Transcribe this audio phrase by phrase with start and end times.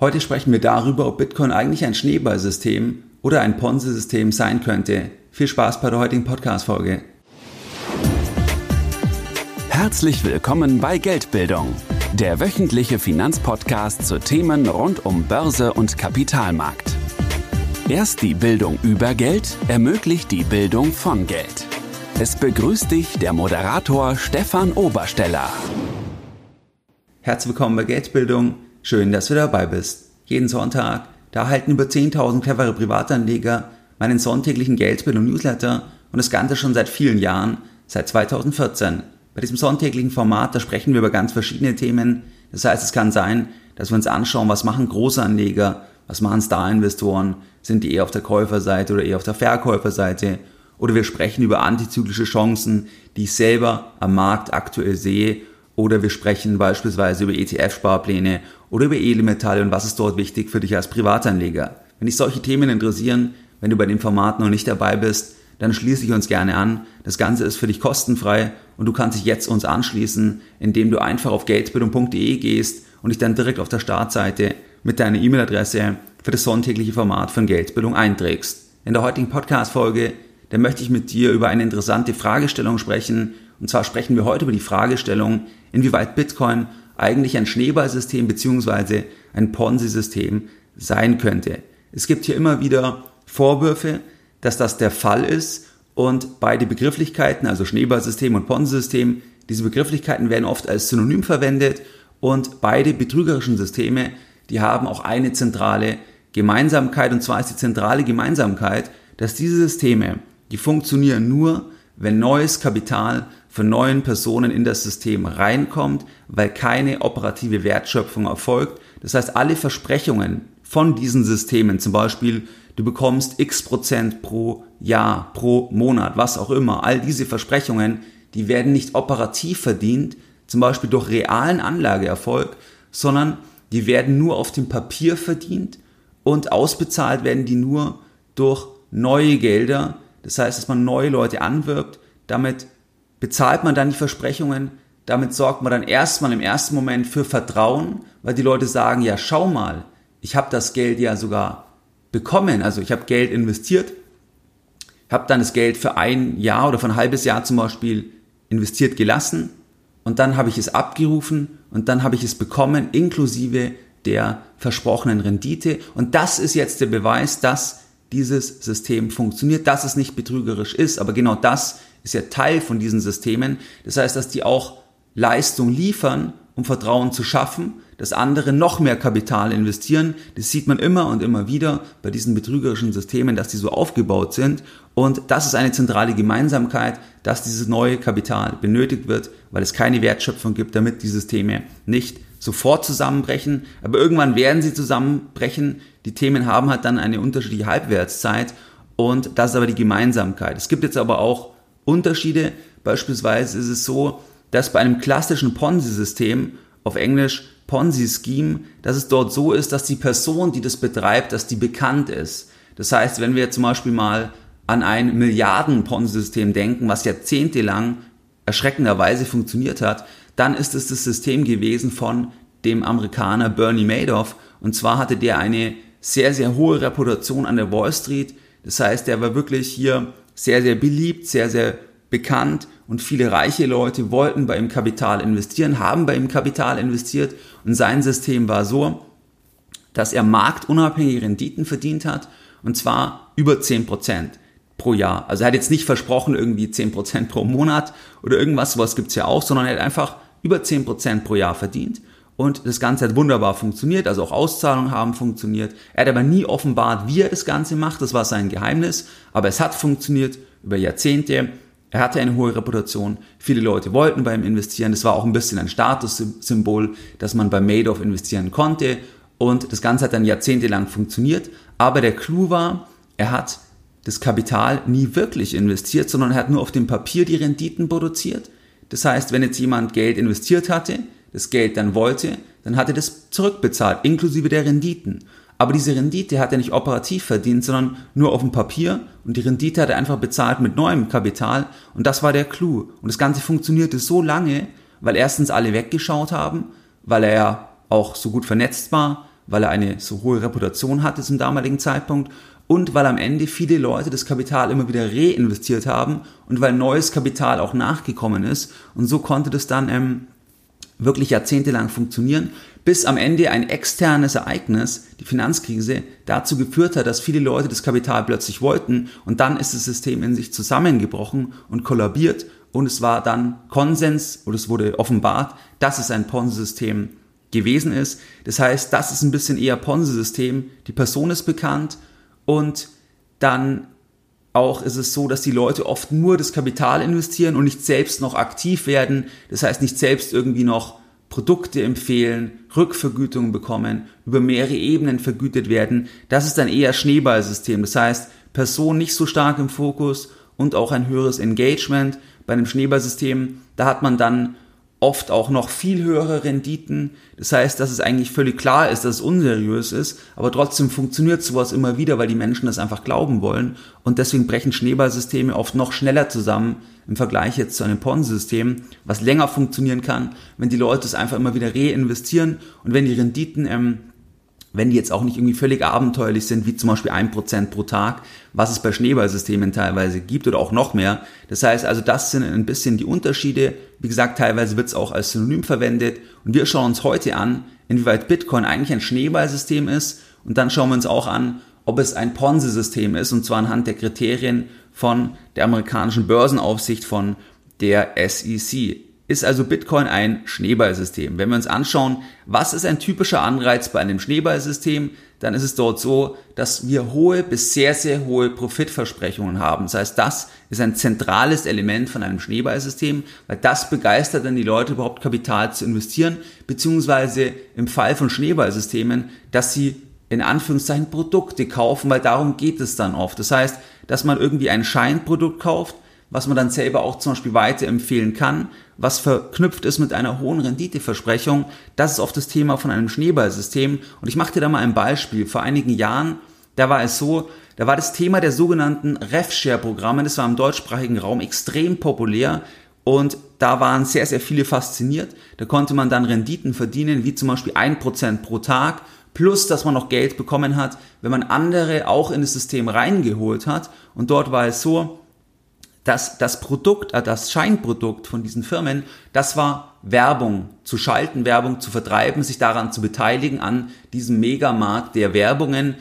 [0.00, 5.10] Heute sprechen wir darüber, ob Bitcoin eigentlich ein Schneeballsystem oder ein Ponzi-System sein könnte.
[5.32, 7.02] Viel Spaß bei der heutigen Podcast-Folge.
[9.70, 11.74] Herzlich willkommen bei Geldbildung,
[12.12, 16.94] der wöchentliche Finanzpodcast zu Themen rund um Börse und Kapitalmarkt.
[17.88, 21.66] Erst die Bildung über Geld ermöglicht die Bildung von Geld.
[22.20, 25.50] Es begrüßt dich der Moderator Stefan Obersteller.
[27.20, 28.67] Herzlich willkommen bei Geldbildung.
[28.90, 30.12] Schön, dass du dabei bist.
[30.24, 36.72] Jeden Sonntag, da erhalten über 10.000 clevere Privatanleger meinen sonntäglichen Geldbildung-Newsletter und das Ganze schon
[36.72, 39.02] seit vielen Jahren, seit 2014.
[39.34, 42.22] Bei diesem sonntäglichen Format, da sprechen wir über ganz verschiedene Themen.
[42.50, 47.36] Das heißt, es kann sein, dass wir uns anschauen, was machen Großanleger, was machen Star-Investoren,
[47.60, 50.38] sind die eher auf der Käuferseite oder eher auf der Verkäuferseite
[50.78, 52.86] oder wir sprechen über antizyklische Chancen,
[53.18, 55.42] die ich selber am Markt aktuell sehe
[55.78, 60.60] oder wir sprechen beispielsweise über ETF-Sparpläne oder über Edelmetalle und was ist dort wichtig für
[60.60, 61.76] dich als Privatanleger.
[61.98, 65.72] Wenn dich solche Themen interessieren, wenn du bei dem Format noch nicht dabei bist, dann
[65.74, 66.82] schließe ich uns gerne an.
[67.02, 70.98] Das Ganze ist für dich kostenfrei und du kannst dich jetzt uns anschließen, indem du
[70.98, 76.30] einfach auf geldbildung.de gehst und dich dann direkt auf der Startseite mit deiner E-Mail-Adresse für
[76.30, 78.66] das sonntägliche Format von Geldbildung einträgst.
[78.84, 80.12] In der heutigen Podcast-Folge,
[80.50, 83.34] da möchte ich mit dir über eine interessante Fragestellung sprechen.
[83.60, 86.66] Und zwar sprechen wir heute über die Fragestellung, inwieweit Bitcoin
[86.98, 89.04] eigentlich ein Schneeballsystem bzw.
[89.32, 91.60] ein Ponzi-System sein könnte.
[91.92, 94.00] Es gibt hier immer wieder Vorwürfe,
[94.40, 100.44] dass das der Fall ist und beide Begrifflichkeiten, also Schneeballsystem und Ponzi-System, diese Begrifflichkeiten werden
[100.44, 101.82] oft als Synonym verwendet
[102.20, 104.10] und beide betrügerischen Systeme,
[104.50, 105.98] die haben auch eine zentrale
[106.32, 110.18] Gemeinsamkeit und zwar ist die zentrale Gemeinsamkeit, dass diese Systeme,
[110.50, 113.26] die funktionieren nur, wenn neues Kapital
[113.58, 118.80] von neuen Personen in das System reinkommt, weil keine operative Wertschöpfung erfolgt.
[119.00, 125.32] Das heißt, alle Versprechungen von diesen Systemen, zum Beispiel du bekommst x Prozent pro Jahr,
[125.34, 128.02] pro Monat, was auch immer, all diese Versprechungen,
[128.34, 130.16] die werden nicht operativ verdient,
[130.46, 132.56] zum Beispiel durch realen Anlageerfolg,
[132.92, 133.38] sondern
[133.72, 135.80] die werden nur auf dem Papier verdient
[136.22, 137.98] und ausbezahlt werden die nur
[138.36, 139.98] durch neue Gelder.
[140.22, 142.68] Das heißt, dass man neue Leute anwirbt, damit
[143.20, 144.70] bezahlt man dann die Versprechungen,
[145.06, 149.16] damit sorgt man dann erstmal im ersten Moment für Vertrauen, weil die Leute sagen, ja,
[149.16, 149.84] schau mal,
[150.20, 151.68] ich habe das Geld ja sogar
[152.12, 153.92] bekommen, also ich habe Geld investiert,
[155.10, 158.10] habe dann das Geld für ein Jahr oder für ein halbes Jahr zum Beispiel
[158.50, 159.50] investiert gelassen
[160.04, 163.72] und dann habe ich es abgerufen und dann habe ich es bekommen, inklusive
[164.04, 165.80] der versprochenen Rendite.
[165.94, 167.80] Und das ist jetzt der Beweis, dass
[168.12, 172.78] dieses System funktioniert, dass es nicht betrügerisch ist, aber genau das ist ja Teil von
[172.78, 173.58] diesen Systemen.
[173.84, 174.78] Das heißt, dass die auch
[175.14, 180.14] Leistung liefern, um Vertrauen zu schaffen, dass andere noch mehr Kapital investieren.
[180.36, 184.34] Das sieht man immer und immer wieder bei diesen betrügerischen Systemen, dass die so aufgebaut
[184.34, 184.62] sind.
[184.94, 190.02] Und das ist eine zentrale Gemeinsamkeit, dass dieses neue Kapital benötigt wird, weil es keine
[190.02, 193.66] Wertschöpfung gibt, damit die Systeme nicht sofort zusammenbrechen.
[193.82, 195.80] Aber irgendwann werden sie zusammenbrechen.
[196.04, 198.54] Die Themen haben halt dann eine unterschiedliche Halbwertszeit.
[198.96, 200.56] Und das ist aber die Gemeinsamkeit.
[200.56, 201.50] Es gibt jetzt aber auch
[201.88, 202.52] Unterschiede.
[202.84, 206.52] Beispielsweise ist es so, dass bei einem klassischen Ponzi-System,
[206.84, 211.46] auf Englisch Ponzi-Scheme, dass es dort so ist, dass die Person, die das betreibt, dass
[211.46, 212.50] die bekannt ist.
[212.76, 214.32] Das heißt, wenn wir zum Beispiel mal
[214.66, 217.98] an ein Milliarden-Ponzi-System denken, was jahrzehntelang
[218.46, 220.06] erschreckenderweise funktioniert hat,
[220.36, 222.32] dann ist es das System gewesen von
[222.64, 224.36] dem Amerikaner Bernie Madoff.
[224.60, 228.34] Und zwar hatte der eine sehr, sehr hohe Reputation an der Wall Street.
[228.64, 231.76] Das heißt, der war wirklich hier sehr, sehr beliebt, sehr, sehr
[232.10, 232.68] bekannt.
[232.86, 237.34] Und viele reiche Leute wollten bei ihm Kapital investieren, haben bei ihm Kapital investiert.
[237.64, 239.04] Und sein System war so,
[239.94, 242.28] dass er marktunabhängige Renditen verdient hat
[242.62, 244.30] und zwar über 10%
[244.76, 245.28] pro Jahr.
[245.28, 249.24] Also er hat jetzt nicht versprochen irgendwie 10% pro Monat oder irgendwas, sowas gibt's ja
[249.24, 252.00] auch, sondern er hat einfach über 10% pro Jahr verdient
[252.38, 255.74] und das Ganze hat wunderbar funktioniert, also auch Auszahlungen haben funktioniert.
[255.92, 259.48] Er hat aber nie offenbart, wie er das Ganze macht, das war sein Geheimnis, aber
[259.48, 261.48] es hat funktioniert über Jahrzehnte.
[261.90, 265.32] Er hatte eine hohe Reputation, viele Leute wollten bei ihm investieren, das war auch ein
[265.32, 268.98] bisschen ein Statussymbol, dass man bei Madoff investieren konnte
[269.38, 273.58] und das Ganze hat dann jahrzehntelang funktioniert, aber der Clou war, er hat
[274.04, 278.48] das Kapital nie wirklich investiert, sondern er hat nur auf dem Papier die Renditen produziert.
[278.90, 281.00] Das heißt, wenn jetzt jemand Geld investiert hatte,
[281.32, 285.24] das Geld dann wollte, dann hat er das zurückbezahlt, inklusive der Renditen.
[285.58, 289.40] Aber diese Rendite hat er nicht operativ verdient, sondern nur auf dem Papier und die
[289.40, 292.90] Rendite hat er einfach bezahlt mit neuem Kapital und das war der Clou.
[293.02, 294.68] Und das Ganze funktionierte so lange,
[295.00, 296.66] weil erstens alle weggeschaut haben,
[297.02, 301.38] weil er auch so gut vernetzt war, weil er eine so hohe Reputation hatte zum
[301.38, 302.30] damaligen Zeitpunkt
[302.68, 307.10] und weil am Ende viele Leute das Kapital immer wieder reinvestiert haben und weil neues
[307.10, 308.72] Kapital auch nachgekommen ist.
[308.94, 310.26] Und so konnte das dann ähm,
[310.98, 312.50] wirklich jahrzehntelang funktionieren,
[312.84, 317.82] bis am Ende ein externes Ereignis, die Finanzkrise, dazu geführt hat, dass viele Leute das
[317.82, 323.00] Kapital plötzlich wollten und dann ist das System in sich zusammengebrochen und kollabiert und es
[323.00, 327.10] war dann Konsens oder es wurde offenbart, dass es ein Ponzi-System
[327.50, 328.20] gewesen ist.
[328.44, 330.70] Das heißt, das ist ein bisschen eher Ponzi-System.
[330.86, 331.98] Die Person ist bekannt
[332.44, 332.88] und
[333.38, 333.86] dann
[334.58, 338.20] auch ist es so, dass die Leute oft nur das Kapital investieren und nicht selbst
[338.20, 339.26] noch aktiv werden.
[339.50, 340.98] Das heißt, nicht selbst irgendwie noch
[341.30, 346.08] Produkte empfehlen, Rückvergütungen bekommen, über mehrere Ebenen vergütet werden.
[346.28, 347.82] Das ist ein eher Schneeballsystem.
[347.82, 352.18] Das heißt, Person nicht so stark im Fokus und auch ein höheres Engagement.
[352.46, 354.56] Bei einem Schneeballsystem, da hat man dann
[355.00, 357.10] oft auch noch viel höhere Renditen.
[357.36, 361.42] Das heißt, dass es eigentlich völlig klar ist, dass es unseriös ist, aber trotzdem funktioniert
[361.42, 365.76] sowas immer wieder, weil die Menschen das einfach glauben wollen und deswegen brechen Schneeballsysteme oft
[365.76, 370.76] noch schneller zusammen im Vergleich jetzt zu einem Ponzi-System, was länger funktionieren kann, wenn die
[370.76, 373.98] Leute es einfach immer wieder reinvestieren und wenn die Renditen ähm,
[374.78, 377.82] wenn die jetzt auch nicht irgendwie völlig abenteuerlich sind, wie zum Beispiel ein Prozent pro
[377.82, 378.22] Tag,
[378.52, 381.22] was es bei Schneeballsystemen teilweise gibt oder auch noch mehr.
[381.48, 383.74] Das heißt also, das sind ein bisschen die Unterschiede.
[383.98, 386.20] Wie gesagt, teilweise wird es auch als Synonym verwendet.
[386.44, 390.22] Und wir schauen uns heute an, inwieweit Bitcoin eigentlich ein Schneeballsystem ist.
[390.44, 393.86] Und dann schauen wir uns auch an, ob es ein Ponzi-System ist, und zwar anhand
[393.86, 397.36] der Kriterien von der amerikanischen Börsenaufsicht von
[397.80, 401.36] der SEC ist also Bitcoin ein Schneeballsystem.
[401.36, 405.74] Wenn wir uns anschauen, was ist ein typischer Anreiz bei einem Schneeballsystem, dann ist es
[405.74, 409.84] dort so, dass wir hohe bis sehr, sehr hohe Profitversprechungen haben.
[409.84, 414.62] Das heißt, das ist ein zentrales Element von einem Schneeballsystem, weil das begeistert dann die
[414.62, 419.96] Leute überhaupt Kapital zu investieren, beziehungsweise im Fall von Schneeballsystemen, dass sie
[420.30, 423.38] in Anführungszeichen Produkte kaufen, weil darum geht es dann oft.
[423.38, 425.94] Das heißt, dass man irgendwie ein Scheinprodukt kauft,
[426.30, 430.60] was man dann selber auch zum Beispiel weiterempfehlen kann, was verknüpft ist mit einer hohen
[430.60, 431.64] Renditeversprechung.
[431.96, 433.98] Das ist oft das Thema von einem Schneeballsystem.
[434.20, 435.46] Und ich mache dir da mal ein Beispiel.
[435.46, 436.36] Vor einigen Jahren,
[436.76, 441.18] da war es so, da war das Thema der sogenannten RefShare-Programme, das war im deutschsprachigen
[441.18, 442.62] Raum extrem populär.
[443.04, 445.34] Und da waren sehr, sehr viele fasziniert.
[445.56, 449.00] Da konnte man dann Renditen verdienen, wie zum Beispiel ein Prozent pro Tag,
[449.32, 453.66] plus dass man noch Geld bekommen hat, wenn man andere auch in das System reingeholt
[453.66, 453.88] hat.
[454.14, 455.20] Und dort war es so,
[456.08, 459.02] dass das Produkt, äh, das Scheinprodukt von diesen Firmen,
[459.34, 465.16] das war Werbung zu schalten, Werbung zu vertreiben, sich daran zu beteiligen an diesem Megamarkt
[465.16, 465.96] der Werbungen,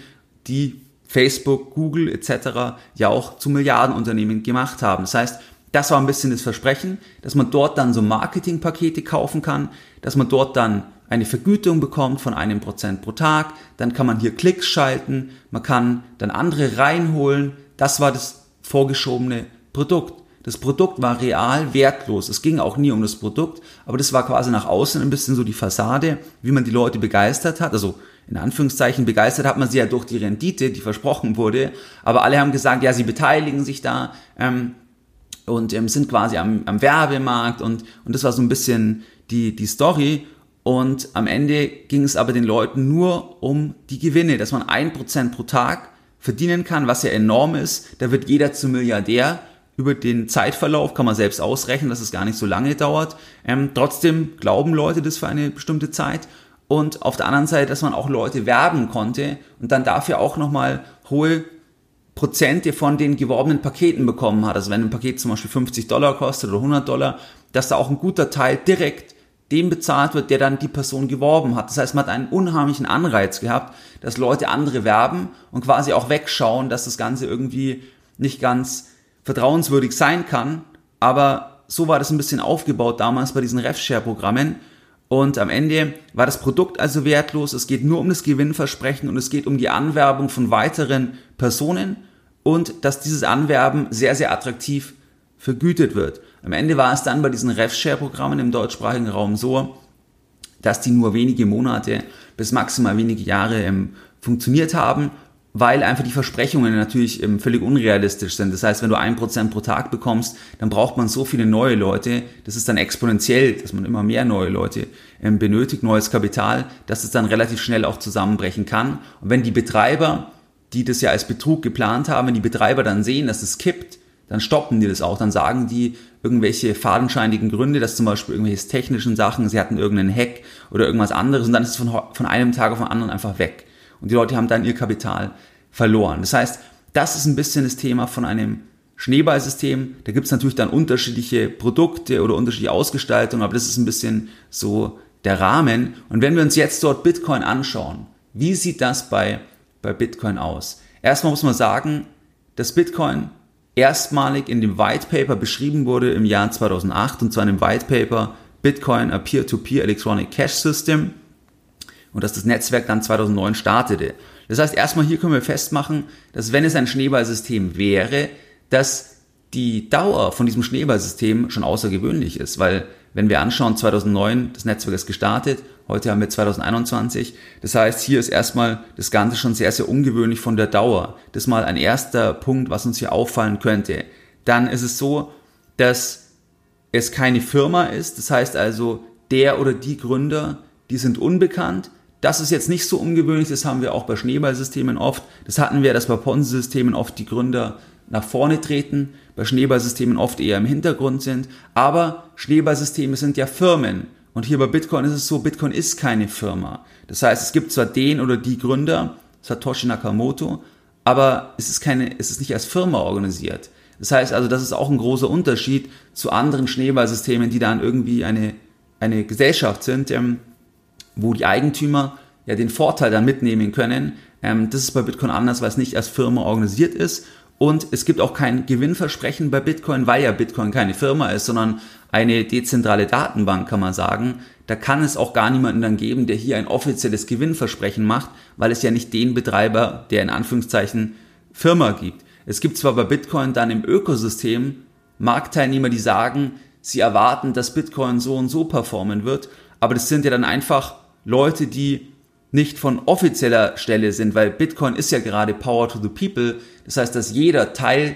[0.47, 2.77] die Facebook, Google etc.
[2.95, 5.03] ja auch zu Milliardenunternehmen gemacht haben.
[5.03, 5.41] Das heißt,
[5.73, 9.69] das war ein bisschen das Versprechen, dass man dort dann so Marketingpakete kaufen kann,
[10.01, 14.21] dass man dort dann eine Vergütung bekommt von einem Prozent pro Tag, dann kann man
[14.21, 17.53] hier Klicks schalten, man kann dann andere reinholen.
[17.75, 19.45] Das war das vorgeschobene
[19.77, 20.23] Produkt.
[20.41, 22.29] Das Produkt war real wertlos.
[22.29, 25.35] Es ging auch nie um das Produkt, aber das war quasi nach außen ein bisschen
[25.35, 27.73] so die Fassade, wie man die Leute begeistert hat.
[27.73, 27.93] Also
[28.27, 31.73] in Anführungszeichen begeistert hat man sie ja durch die Rendite, die versprochen wurde.
[32.03, 34.73] Aber alle haben gesagt, ja, sie beteiligen sich da ähm,
[35.45, 39.55] und ähm, sind quasi am, am Werbemarkt und, und das war so ein bisschen die,
[39.55, 40.25] die Story.
[40.63, 44.91] Und am Ende ging es aber den Leuten nur um die Gewinne, dass man ein
[44.91, 47.97] Prozent pro Tag verdienen kann, was ja enorm ist.
[47.99, 49.39] Da wird jeder zum Milliardär
[49.77, 53.15] über den Zeitverlauf kann man selbst ausrechnen, dass es gar nicht so lange dauert.
[53.45, 56.27] Ähm, trotzdem glauben Leute das für eine bestimmte Zeit.
[56.67, 60.35] Und auf der anderen Seite, dass man auch Leute werben konnte und dann dafür auch
[60.35, 61.45] nochmal hohe
[62.15, 64.55] Prozente von den geworbenen Paketen bekommen hat.
[64.55, 67.19] Also wenn ein Paket zum Beispiel 50 Dollar kostet oder 100 Dollar,
[67.51, 69.15] dass da auch ein guter Teil direkt
[69.51, 71.69] dem bezahlt wird, der dann die Person geworben hat.
[71.69, 76.09] Das heißt, man hat einen unheimlichen Anreiz gehabt, dass Leute andere werben und quasi auch
[76.09, 77.83] wegschauen, dass das Ganze irgendwie
[78.17, 78.89] nicht ganz
[79.27, 80.61] vertrauenswürdig sein kann,
[81.01, 84.55] aber so war das ein bisschen aufgebaut damals bei diesen RefShare-Programmen.
[85.09, 87.51] Und am Ende war das Produkt also wertlos.
[87.51, 91.97] Es geht nur um das Gewinnversprechen und es geht um die Anwerbung von weiteren Personen
[92.43, 94.93] und dass dieses Anwerben sehr, sehr attraktiv
[95.37, 96.21] vergütet wird.
[96.41, 99.75] Am Ende war es dann bei diesen RefShare-Programmen im deutschsprachigen Raum so,
[100.61, 102.05] dass die nur wenige Monate
[102.37, 103.89] bis maximal wenige Jahre ähm,
[104.21, 105.11] funktioniert haben
[105.53, 108.53] weil einfach die Versprechungen natürlich ähm, völlig unrealistisch sind.
[108.53, 111.75] Das heißt, wenn du ein Prozent pro Tag bekommst, dann braucht man so viele neue
[111.75, 114.87] Leute, das ist dann exponentiell, dass man immer mehr neue Leute
[115.21, 118.99] ähm, benötigt, neues Kapital, dass es dann relativ schnell auch zusammenbrechen kann.
[119.21, 120.31] Und wenn die Betreiber,
[120.73, 123.97] die das ja als Betrug geplant haben, wenn die Betreiber dann sehen, dass es kippt,
[124.29, 125.17] dann stoppen die das auch.
[125.17, 130.13] Dann sagen die irgendwelche fadenscheinigen Gründe, dass zum Beispiel irgendwelche technischen Sachen, sie hatten irgendeinen
[130.13, 133.09] Hack oder irgendwas anderes und dann ist es von, von einem Tag auf den anderen
[133.09, 133.66] einfach weg.
[134.01, 135.31] Und die Leute haben dann ihr Kapital
[135.71, 136.21] verloren.
[136.21, 136.59] Das heißt,
[136.93, 138.61] das ist ein bisschen das Thema von einem
[138.95, 139.97] Schneeballsystem.
[140.03, 144.29] Da gibt es natürlich dann unterschiedliche Produkte oder unterschiedliche Ausgestaltungen, aber das ist ein bisschen
[144.49, 145.95] so der Rahmen.
[146.09, 149.39] Und wenn wir uns jetzt dort Bitcoin anschauen, wie sieht das bei,
[149.81, 150.81] bei Bitcoin aus?
[151.01, 152.07] Erstmal muss man sagen,
[152.55, 153.29] dass Bitcoin
[153.75, 157.85] erstmalig in dem White Paper beschrieben wurde im Jahr 2008 und zwar in dem White
[157.85, 161.13] Paper Bitcoin a Peer-to-Peer -Peer Electronic Cash System
[162.17, 164.15] und dass das Netzwerk dann 2009 startete.
[164.47, 168.29] Das heißt, erstmal hier können wir festmachen, dass wenn es ein Schneeballsystem wäre,
[168.71, 169.17] dass
[169.53, 174.95] die Dauer von diesem Schneeballsystem schon außergewöhnlich ist, weil wenn wir anschauen, 2009, das Netzwerk
[174.95, 177.35] ist gestartet, heute haben wir 2021.
[177.61, 181.19] Das heißt, hier ist erstmal das Ganze schon sehr, sehr ungewöhnlich von der Dauer.
[181.33, 184.05] Das ist mal ein erster Punkt, was uns hier auffallen könnte.
[184.43, 185.33] Dann ist es so,
[185.77, 186.29] dass
[186.91, 188.17] es keine Firma ist.
[188.17, 191.91] Das heißt also, der oder die Gründer, die sind unbekannt.
[192.21, 195.23] Das ist jetzt nicht so ungewöhnlich, das haben wir auch bei Schneeballsystemen oft.
[195.45, 197.77] Das hatten wir, dass bei Ponzi-Systemen oft die Gründer
[198.09, 201.47] nach vorne treten, bei Schneeballsystemen oft eher im Hintergrund sind.
[201.73, 204.07] Aber Schneeballsysteme sind ja Firmen.
[204.33, 206.85] Und hier bei Bitcoin ist es so, Bitcoin ist keine Firma.
[207.07, 210.63] Das heißt, es gibt zwar den oder die Gründer, Satoshi Nakamoto,
[211.03, 213.69] aber es ist keine, es ist nicht als Firma organisiert.
[213.99, 218.25] Das heißt also, das ist auch ein großer Unterschied zu anderen Schneeballsystemen, die dann irgendwie
[218.25, 218.53] eine,
[218.99, 220.39] eine Gesellschaft sind, ähm,
[221.17, 224.13] wo die Eigentümer ja den Vorteil dann mitnehmen können.
[224.41, 227.25] Ähm, das ist bei Bitcoin anders, weil es nicht als Firma organisiert ist
[227.57, 231.81] und es gibt auch kein Gewinnversprechen bei Bitcoin, weil ja Bitcoin keine Firma ist, sondern
[232.11, 234.41] eine dezentrale Datenbank, kann man sagen.
[234.67, 238.71] Da kann es auch gar niemanden dann geben, der hier ein offizielles Gewinnversprechen macht, weil
[238.71, 241.15] es ja nicht den Betreiber der in Anführungszeichen
[241.51, 242.23] Firma gibt.
[242.45, 244.83] Es gibt zwar bei Bitcoin dann im Ökosystem
[245.19, 250.25] Marktteilnehmer, die sagen, sie erwarten, dass Bitcoin so und so performen wird, aber das sind
[250.25, 250.95] ja dann einfach
[251.27, 252.07] Leute, die
[252.53, 256.55] nicht von offizieller Stelle sind, weil Bitcoin ist ja gerade Power to the People.
[256.85, 258.15] Das heißt, dass jeder Teil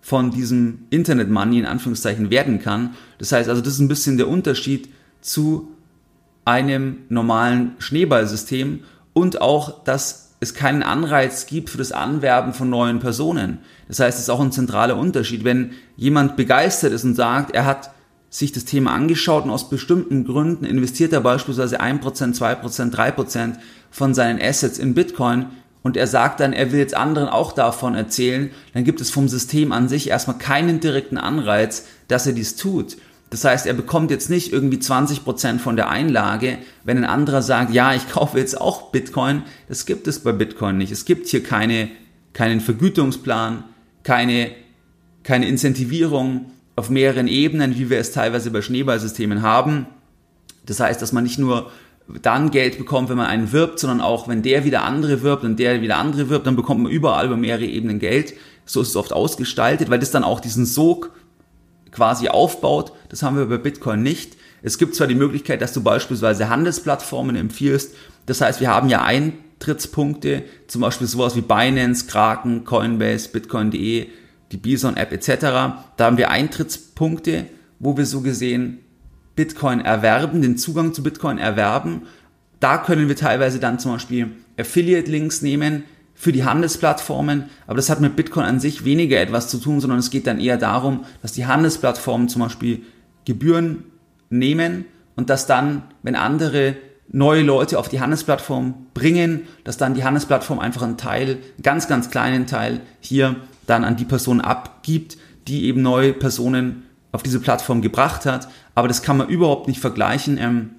[0.00, 2.94] von diesem Internet Money in Anführungszeichen werden kann.
[3.18, 4.88] Das heißt also, das ist ein bisschen der Unterschied
[5.20, 5.72] zu
[6.44, 13.00] einem normalen Schneeballsystem und auch, dass es keinen Anreiz gibt für das Anwerben von neuen
[13.00, 13.58] Personen.
[13.88, 15.42] Das heißt, es ist auch ein zentraler Unterschied.
[15.42, 17.90] Wenn jemand begeistert ist und sagt, er hat
[18.32, 23.56] sich das Thema angeschaut und aus bestimmten Gründen investiert er beispielsweise 1%, 2%, 3%
[23.90, 25.46] von seinen Assets in Bitcoin
[25.82, 29.28] und er sagt dann, er will jetzt anderen auch davon erzählen, dann gibt es vom
[29.28, 32.96] System an sich erstmal keinen direkten Anreiz, dass er dies tut.
[33.28, 37.74] Das heißt, er bekommt jetzt nicht irgendwie 20% von der Einlage, wenn ein anderer sagt,
[37.74, 39.42] ja, ich kaufe jetzt auch Bitcoin.
[39.68, 40.92] Das gibt es bei Bitcoin nicht.
[40.92, 41.90] Es gibt hier keine,
[42.32, 43.64] keinen Vergütungsplan,
[44.04, 44.52] keine,
[45.22, 49.86] keine Incentivierung auf mehreren Ebenen, wie wir es teilweise bei Schneeballsystemen haben.
[50.66, 51.70] Das heißt, dass man nicht nur
[52.22, 55.58] dann Geld bekommt, wenn man einen wirbt, sondern auch, wenn der wieder andere wirbt und
[55.58, 58.34] der wieder andere wirbt, dann bekommt man überall über mehrere Ebenen Geld.
[58.64, 61.10] So ist es oft ausgestaltet, weil das dann auch diesen Sog
[61.90, 62.92] quasi aufbaut.
[63.08, 64.36] Das haben wir bei Bitcoin nicht.
[64.62, 67.94] Es gibt zwar die Möglichkeit, dass du beispielsweise Handelsplattformen empfiehlst.
[68.26, 74.06] Das heißt, wir haben ja Eintrittspunkte, zum Beispiel sowas wie Binance, Kraken, Coinbase, Bitcoin.de,
[74.52, 75.40] die Bison-App etc.
[75.96, 77.46] Da haben wir Eintrittspunkte,
[77.78, 78.78] wo wir so gesehen
[79.34, 82.02] Bitcoin erwerben, den Zugang zu Bitcoin erwerben.
[82.60, 88.00] Da können wir teilweise dann zum Beispiel Affiliate-Links nehmen für die Handelsplattformen, aber das hat
[88.00, 91.32] mit Bitcoin an sich weniger etwas zu tun, sondern es geht dann eher darum, dass
[91.32, 92.82] die Handelsplattformen zum Beispiel
[93.24, 93.84] Gebühren
[94.30, 94.84] nehmen
[95.16, 96.76] und dass dann, wenn andere
[97.08, 101.88] neue Leute auf die Handelsplattform bringen, dass dann die Handelsplattform einfach einen Teil, einen ganz,
[101.88, 103.36] ganz kleinen Teil hier
[103.72, 105.16] dann an die Person abgibt,
[105.48, 108.48] die eben neue Personen auf diese Plattform gebracht hat.
[108.74, 110.70] Aber das kann man überhaupt nicht vergleichen ähm,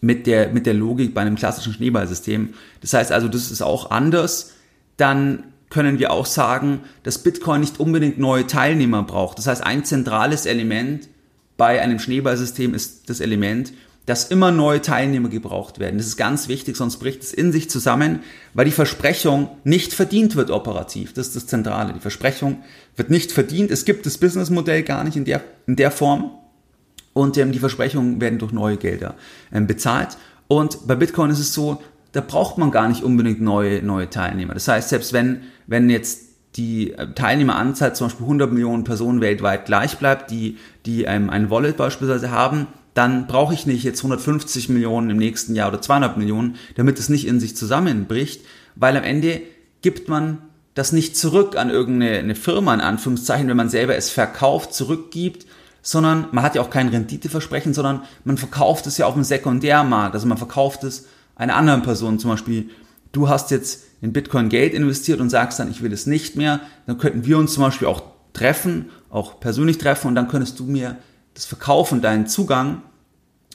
[0.00, 2.54] mit, der, mit der Logik bei einem klassischen Schneeballsystem.
[2.80, 4.52] Das heißt also, das ist auch anders.
[4.96, 9.38] Dann können wir auch sagen, dass Bitcoin nicht unbedingt neue Teilnehmer braucht.
[9.38, 11.08] Das heißt, ein zentrales Element
[11.56, 13.72] bei einem Schneeballsystem ist das Element,
[14.06, 15.98] dass immer neue Teilnehmer gebraucht werden.
[15.98, 18.20] Das ist ganz wichtig, sonst bricht es in sich zusammen,
[18.52, 21.12] weil die Versprechung nicht verdient wird operativ.
[21.12, 21.92] Das ist das Zentrale.
[21.92, 22.62] Die Versprechung
[22.96, 23.70] wird nicht verdient.
[23.70, 26.32] Es gibt das Businessmodell gar nicht in der, in der Form.
[27.12, 29.14] Und ähm, die Versprechungen werden durch neue Gelder
[29.52, 30.16] ähm, bezahlt.
[30.48, 31.80] Und bei Bitcoin ist es so,
[32.12, 34.54] da braucht man gar nicht unbedingt neue, neue Teilnehmer.
[34.54, 36.22] Das heißt, selbst wenn, wenn jetzt
[36.56, 41.50] die äh, Teilnehmeranzahl zum Beispiel 100 Millionen Personen weltweit gleich bleibt, die, die ähm, ein
[41.50, 46.16] Wallet beispielsweise haben, dann brauche ich nicht jetzt 150 Millionen im nächsten Jahr oder 200
[46.16, 48.42] Millionen, damit es nicht in sich zusammenbricht,
[48.74, 49.42] weil am Ende
[49.80, 50.38] gibt man
[50.74, 55.46] das nicht zurück an irgendeine Firma, in Anführungszeichen, wenn man selber es verkauft, zurückgibt,
[55.82, 60.14] sondern man hat ja auch kein Renditeversprechen, sondern man verkauft es ja auf dem Sekundärmarkt.
[60.14, 62.18] Also man verkauft es einer anderen Person.
[62.18, 62.70] Zum Beispiel,
[63.10, 66.60] du hast jetzt in Bitcoin Geld investiert und sagst dann, ich will es nicht mehr.
[66.86, 70.64] Dann könnten wir uns zum Beispiel auch treffen, auch persönlich treffen und dann könntest du
[70.64, 70.96] mir
[71.34, 72.82] das verkaufen, deinen Zugang.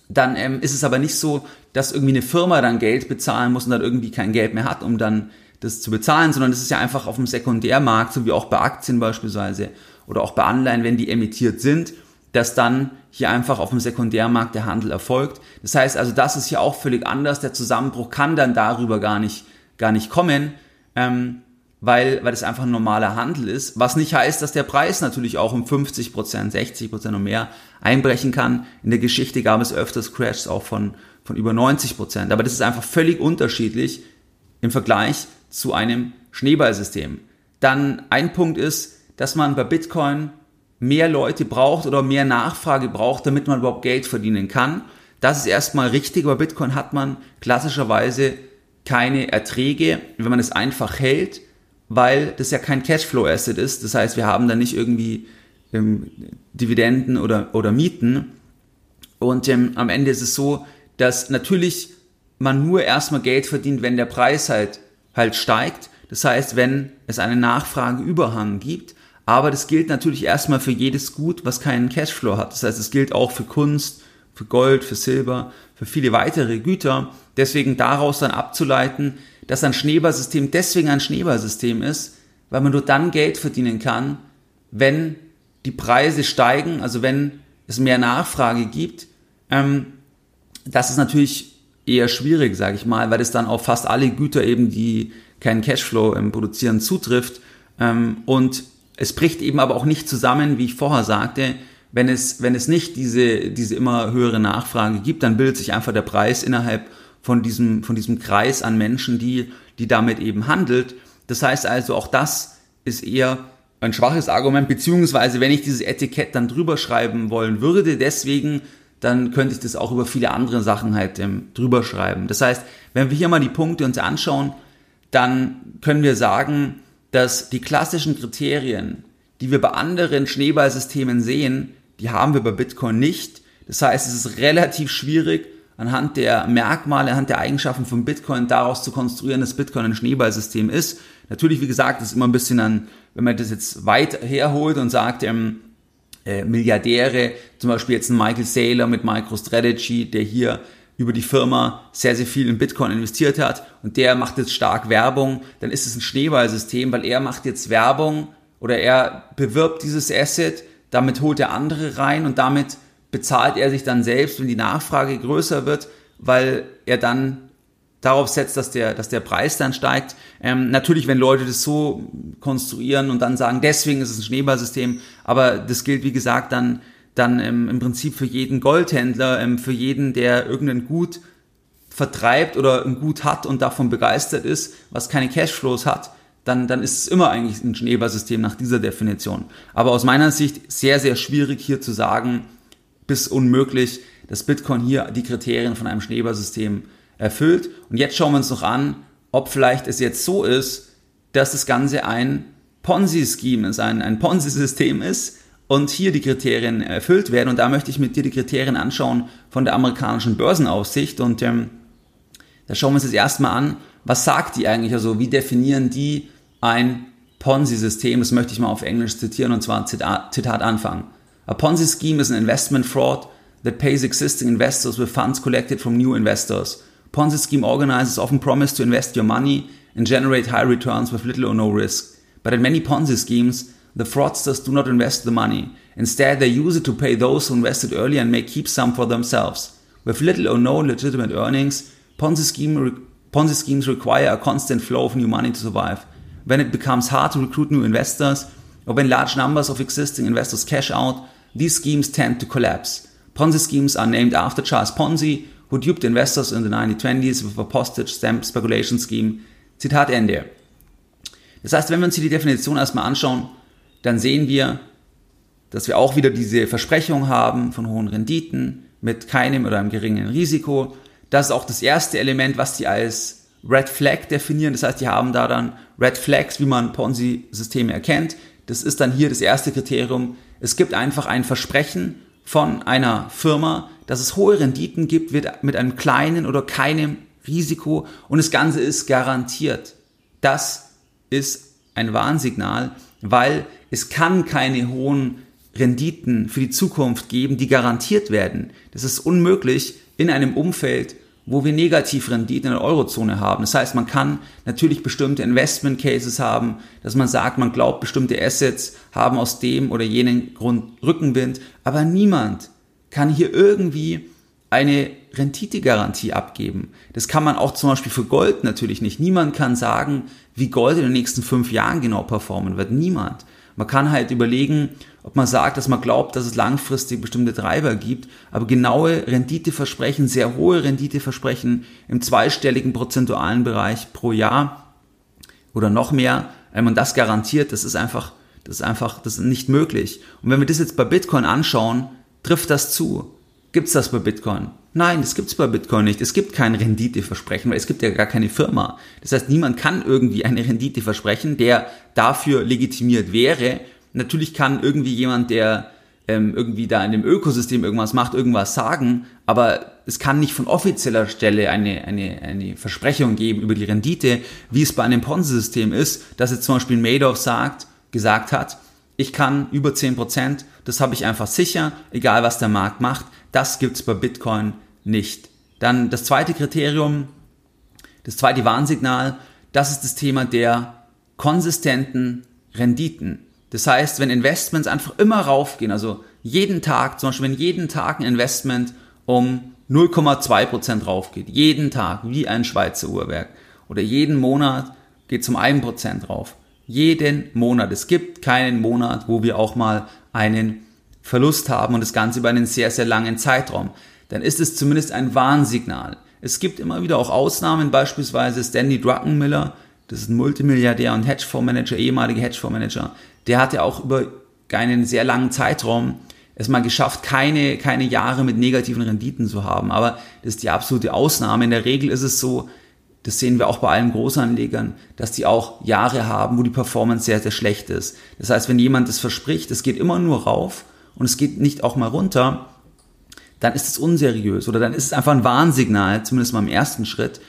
[0.10, 3.66] Dann ähm, ist es aber nicht so, dass irgendwie eine Firma dann Geld bezahlen muss
[3.66, 6.70] und dann irgendwie kein Geld mehr hat, um dann das zu bezahlen, sondern es ist
[6.70, 9.70] ja einfach auf dem Sekundärmarkt, so wie auch bei Aktien beispielsweise
[10.06, 11.94] oder auch bei Anleihen, wenn die emittiert sind,
[12.32, 15.42] dass dann hier einfach auf dem Sekundärmarkt der Handel erfolgt.
[15.62, 17.40] Das heißt also, das ist hier auch völlig anders.
[17.40, 19.46] Der Zusammenbruch kann dann darüber gar nicht,
[19.78, 20.54] gar nicht kommen,
[20.96, 21.42] ähm,
[21.80, 23.80] weil, weil es einfach ein normaler Handel ist.
[23.80, 27.50] Was nicht heißt, dass der Preis natürlich auch um 50 Prozent, 60 Prozent und mehr
[27.82, 28.66] einbrechen kann.
[28.84, 32.32] In der Geschichte gab es öfters Crashs auch von, von über 90 Prozent.
[32.32, 34.02] Aber das ist einfach völlig unterschiedlich
[34.62, 37.20] im Vergleich zu einem Schneeballsystem.
[37.60, 40.32] Dann ein Punkt ist, dass man bei Bitcoin
[40.80, 44.84] mehr Leute braucht oder mehr Nachfrage braucht, damit man überhaupt Geld verdienen kann.
[45.20, 48.34] Das ist erstmal richtig, aber Bitcoin hat man klassischerweise
[48.86, 51.42] keine Erträge, wenn man es einfach hält,
[51.90, 53.84] weil das ja kein Cashflow-Asset ist.
[53.84, 55.28] Das heißt, wir haben da nicht irgendwie
[55.74, 56.12] ähm,
[56.54, 58.34] Dividenden oder, oder Mieten.
[59.20, 60.66] Und ähm, am Ende ist es so,
[60.98, 61.92] dass natürlich
[62.40, 64.80] man nur erstmal Geld verdient, wenn der Preis halt,
[65.16, 65.90] halt steigt.
[66.10, 71.44] Das heißt, wenn es einen Nachfrageüberhang gibt, aber das gilt natürlich erstmal für jedes Gut,
[71.44, 72.54] was keinen Cashflow hat.
[72.54, 74.04] Das heißt, es gilt auch für Kunst,
[74.34, 77.12] für Gold, für Silber, für viele weitere Güter.
[77.36, 82.18] Deswegen daraus dann abzuleiten, dass ein Schneeballsystem deswegen ein Schneeballsystem ist,
[82.50, 84.18] weil man nur dann Geld verdienen kann,
[84.72, 85.16] wenn
[85.66, 89.08] die Preise steigen, also wenn es mehr Nachfrage gibt.
[89.50, 89.88] Ähm,
[90.66, 94.44] das ist natürlich eher schwierig, sage ich mal, weil es dann auf fast alle Güter
[94.44, 97.42] eben, die keinen Cashflow ähm, produzieren, zutrifft.
[97.80, 98.64] Ähm, und
[98.98, 101.56] es bricht eben aber auch nicht zusammen, wie ich vorher sagte,
[101.92, 105.94] wenn es, wenn es nicht diese, diese immer höhere Nachfrage gibt, dann bildet sich einfach
[105.94, 106.86] der Preis innerhalb
[107.28, 110.96] von diesem, von diesem Kreis an Menschen, die, die damit eben handelt.
[111.28, 113.40] Das heißt also, auch das ist eher
[113.82, 118.62] ein schwaches Argument, beziehungsweise wenn ich dieses Etikett dann drüber schreiben wollen würde, deswegen,
[119.02, 122.28] dann könnte ich das auch über viele andere Sachen halt ähm, drüber schreiben.
[122.28, 122.62] Das heißt,
[122.94, 124.54] wenn wir hier mal die Punkte uns anschauen,
[125.12, 126.76] dann können wir sagen,
[127.12, 129.04] dass die klassischen Kriterien,
[129.42, 133.42] die wir bei anderen Schneeballsystemen sehen, die haben wir bei Bitcoin nicht.
[133.68, 138.84] Das heißt, es ist relativ schwierig, anhand der Merkmale, anhand der Eigenschaften von Bitcoin daraus
[138.84, 141.00] zu konstruieren, dass Bitcoin ein Schneeballsystem ist.
[141.30, 144.90] Natürlich, wie gesagt, ist immer ein bisschen an, wenn man das jetzt weit herholt und
[144.90, 145.62] sagt, ähm,
[146.26, 150.60] äh, Milliardäre, zum Beispiel jetzt ein Michael Saylor mit MicroStrategy, der hier
[150.98, 154.90] über die Firma sehr, sehr viel in Bitcoin investiert hat und der macht jetzt stark
[154.90, 160.12] Werbung, dann ist es ein Schneeballsystem, weil er macht jetzt Werbung oder er bewirbt dieses
[160.12, 162.78] Asset, damit holt er andere rein und damit
[163.12, 165.88] bezahlt er sich dann selbst, wenn die Nachfrage größer wird,
[166.20, 167.50] weil er dann
[168.02, 170.16] darauf setzt, dass der, dass der Preis dann steigt.
[170.42, 172.04] Ähm, natürlich, wenn Leute das so
[172.40, 176.82] konstruieren und dann sagen, deswegen ist es ein Schneeballsystem, aber das gilt, wie gesagt, dann
[177.18, 181.20] dann ähm, im Prinzip für jeden Goldhändler, ähm, für jeden, der irgendein Gut
[181.90, 186.12] vertreibt oder ein Gut hat und davon begeistert ist, was keine Cashflows hat,
[186.44, 189.46] dann, dann ist es immer eigentlich ein Schneeballsystem nach dieser Definition.
[189.74, 192.46] Aber aus meiner Sicht sehr, sehr schwierig hier zu sagen,
[193.08, 196.84] bis unmöglich, dass Bitcoin hier die Kriterien von einem Schneeballsystem
[197.18, 197.70] erfüllt.
[197.90, 198.98] Und jetzt schauen wir uns noch an,
[199.32, 200.90] ob vielleicht es jetzt so ist,
[201.32, 202.46] dass das Ganze ein
[202.84, 207.50] Ponzi-Scheme ist, ein, ein Ponzi-System ist, und hier die Kriterien erfüllt werden.
[207.50, 211.20] Und da möchte ich mit dir die Kriterien anschauen von der amerikanischen Börsenaufsicht.
[211.20, 211.70] Und ähm,
[212.68, 214.94] da schauen wir uns jetzt erstmal an, was sagt die eigentlich?
[214.94, 216.30] Also wie definieren die
[216.62, 217.06] ein
[217.40, 218.20] Ponzi-System?
[218.20, 221.04] Das möchte ich mal auf Englisch zitieren und zwar Zitat, Zitat anfangen.
[221.48, 223.28] A Ponzi scheme is an investment fraud
[223.64, 226.84] that pays existing investors with funds collected from new investors.
[227.12, 231.46] Ponzi scheme organizers often promise to invest your money and generate high returns with little
[231.46, 232.20] or no risk.
[232.44, 235.72] But in many Ponzi schemes, The fraudsters do not invest the money.
[235.96, 239.08] Instead, they use it to pay those who invested early and may keep some for
[239.08, 239.76] themselves.
[240.06, 245.16] With little or no legitimate earnings, Ponzi, scheme, Ponzi schemes require a constant flow of
[245.16, 246.06] new money to survive.
[246.46, 248.46] When it becomes hard to recruit new investors,
[248.86, 253.08] or when large numbers of existing investors cash out, these schemes tend to collapse.
[253.34, 257.64] Ponzi schemes are named after Charles Ponzi, who duped investors in the 1920s with a
[257.64, 259.42] postage stamp speculation scheme.
[259.78, 260.46] Zitat Ende.
[261.64, 263.50] Das heißt, wenn wir uns hier die Definition erstmal anschauen,
[264.02, 264.80] dann sehen wir,
[265.70, 270.30] dass wir auch wieder diese Versprechung haben von hohen Renditen mit keinem oder einem geringen
[270.30, 270.96] Risiko.
[271.30, 274.74] Das ist auch das erste Element, was die als Red Flag definieren.
[274.74, 278.38] Das heißt, die haben da dann Red Flags, wie man Ponzi-Systeme erkennt.
[278.66, 280.38] Das ist dann hier das erste Kriterium.
[280.60, 285.96] Es gibt einfach ein Versprechen von einer Firma, dass es hohe Renditen gibt mit einem
[285.96, 287.18] kleinen oder keinem
[287.48, 289.96] Risiko und das Ganze ist garantiert.
[290.42, 290.92] Das
[291.30, 292.92] ist ein Warnsignal,
[293.22, 295.44] weil es kann keine hohen
[295.76, 298.72] Renditen für die Zukunft geben, die garantiert werden.
[298.92, 301.16] Das ist unmöglich in einem Umfeld,
[301.48, 303.64] wo wir Negativrenditen in der Eurozone haben.
[303.64, 308.40] Das heißt, man kann natürlich bestimmte Investment Cases haben, dass man sagt, man glaubt, bestimmte
[308.40, 312.70] Assets haben aus dem oder jenen Grund Rückenwind, aber niemand
[313.10, 314.30] kann hier irgendwie
[314.70, 316.90] eine Renditegarantie abgeben.
[317.14, 319.20] Das kann man auch zum Beispiel für Gold natürlich nicht.
[319.22, 322.92] Niemand kann sagen, wie Gold in den nächsten fünf Jahren genau performen wird.
[322.92, 323.46] Niemand.
[323.78, 324.90] Man kann halt überlegen,
[325.22, 330.28] ob man sagt, dass man glaubt, dass es langfristig bestimmte Treiber gibt, aber genaue Renditeversprechen,
[330.28, 334.96] sehr hohe Renditeversprechen im zweistelligen prozentualen Bereich pro Jahr
[335.76, 339.46] oder noch mehr, wenn man das garantiert, das ist einfach, das ist einfach, das ist
[339.46, 340.22] nicht möglich.
[340.42, 342.10] Und wenn wir das jetzt bei Bitcoin anschauen,
[342.42, 343.32] trifft das zu.
[343.74, 344.72] Gibt es das bei Bitcoin?
[344.98, 346.22] Nein, das gibt es bei Bitcoin nicht.
[346.22, 348.98] Es gibt kein Renditeversprechen, weil es gibt ja gar keine Firma.
[349.22, 353.80] Das heißt, niemand kann irgendwie eine Rendite versprechen, der dafür legitimiert wäre.
[354.14, 355.92] Natürlich kann irgendwie jemand, der
[356.28, 360.66] ähm, irgendwie da in dem Ökosystem irgendwas macht, irgendwas sagen, aber es kann nicht von
[360.66, 364.40] offizieller Stelle eine, eine, eine Versprechung geben über die Rendite,
[364.72, 368.80] wie es bei einem Ponzi-System ist, dass jetzt zum Beispiel Madoff sagt, gesagt hat,
[369.16, 373.78] ich kann über 10%, das habe ich einfach sicher, egal was der Markt macht, das
[373.78, 374.74] gibt es bei Bitcoin
[375.08, 375.50] nicht.
[375.80, 377.28] Dann das zweite Kriterium,
[378.24, 379.38] das zweite Warnsignal,
[379.72, 381.04] das ist das Thema der
[381.38, 382.44] konsistenten
[382.74, 383.40] Renditen.
[383.70, 388.20] Das heißt, wenn Investments einfach immer raufgehen, also jeden Tag, zum Beispiel wenn jeden Tag
[388.20, 388.94] ein Investment
[389.26, 393.50] um 0,2% raufgeht, jeden Tag, wie ein Schweizer Uhrwerk,
[393.90, 394.94] oder jeden Monat
[395.28, 396.56] geht es um 1% rauf.
[396.88, 397.92] Jeden Monat.
[397.92, 400.86] Es gibt keinen Monat, wo wir auch mal einen
[401.22, 403.92] Verlust haben und das Ganze über einen sehr, sehr langen Zeitraum
[404.30, 406.18] dann ist es zumindest ein Warnsignal.
[406.42, 409.74] Es gibt immer wieder auch Ausnahmen, beispielsweise Stanley Druckenmiller,
[410.08, 413.12] das ist ein Multimilliardär und Hedgefondsmanager, ehemaliger Hedgefondsmanager,
[413.48, 414.28] der hat ja auch über
[414.72, 416.20] einen sehr langen Zeitraum
[416.60, 419.92] es mal geschafft, keine, keine Jahre mit negativen Renditen zu haben.
[419.92, 421.64] Aber das ist die absolute Ausnahme.
[421.66, 422.68] In der Regel ist es so,
[423.22, 427.26] das sehen wir auch bei allen Großanlegern, dass die auch Jahre haben, wo die Performance
[427.26, 428.18] sehr, sehr schlecht ist.
[428.40, 430.86] Das heißt, wenn jemand das verspricht, es geht immer nur rauf
[431.16, 432.66] und es geht nicht auch mal runter,
[433.60, 437.06] dann ist es unseriös oder dann ist es einfach ein Warnsignal, zumindest mal im ersten
[437.06, 437.42] Schritt.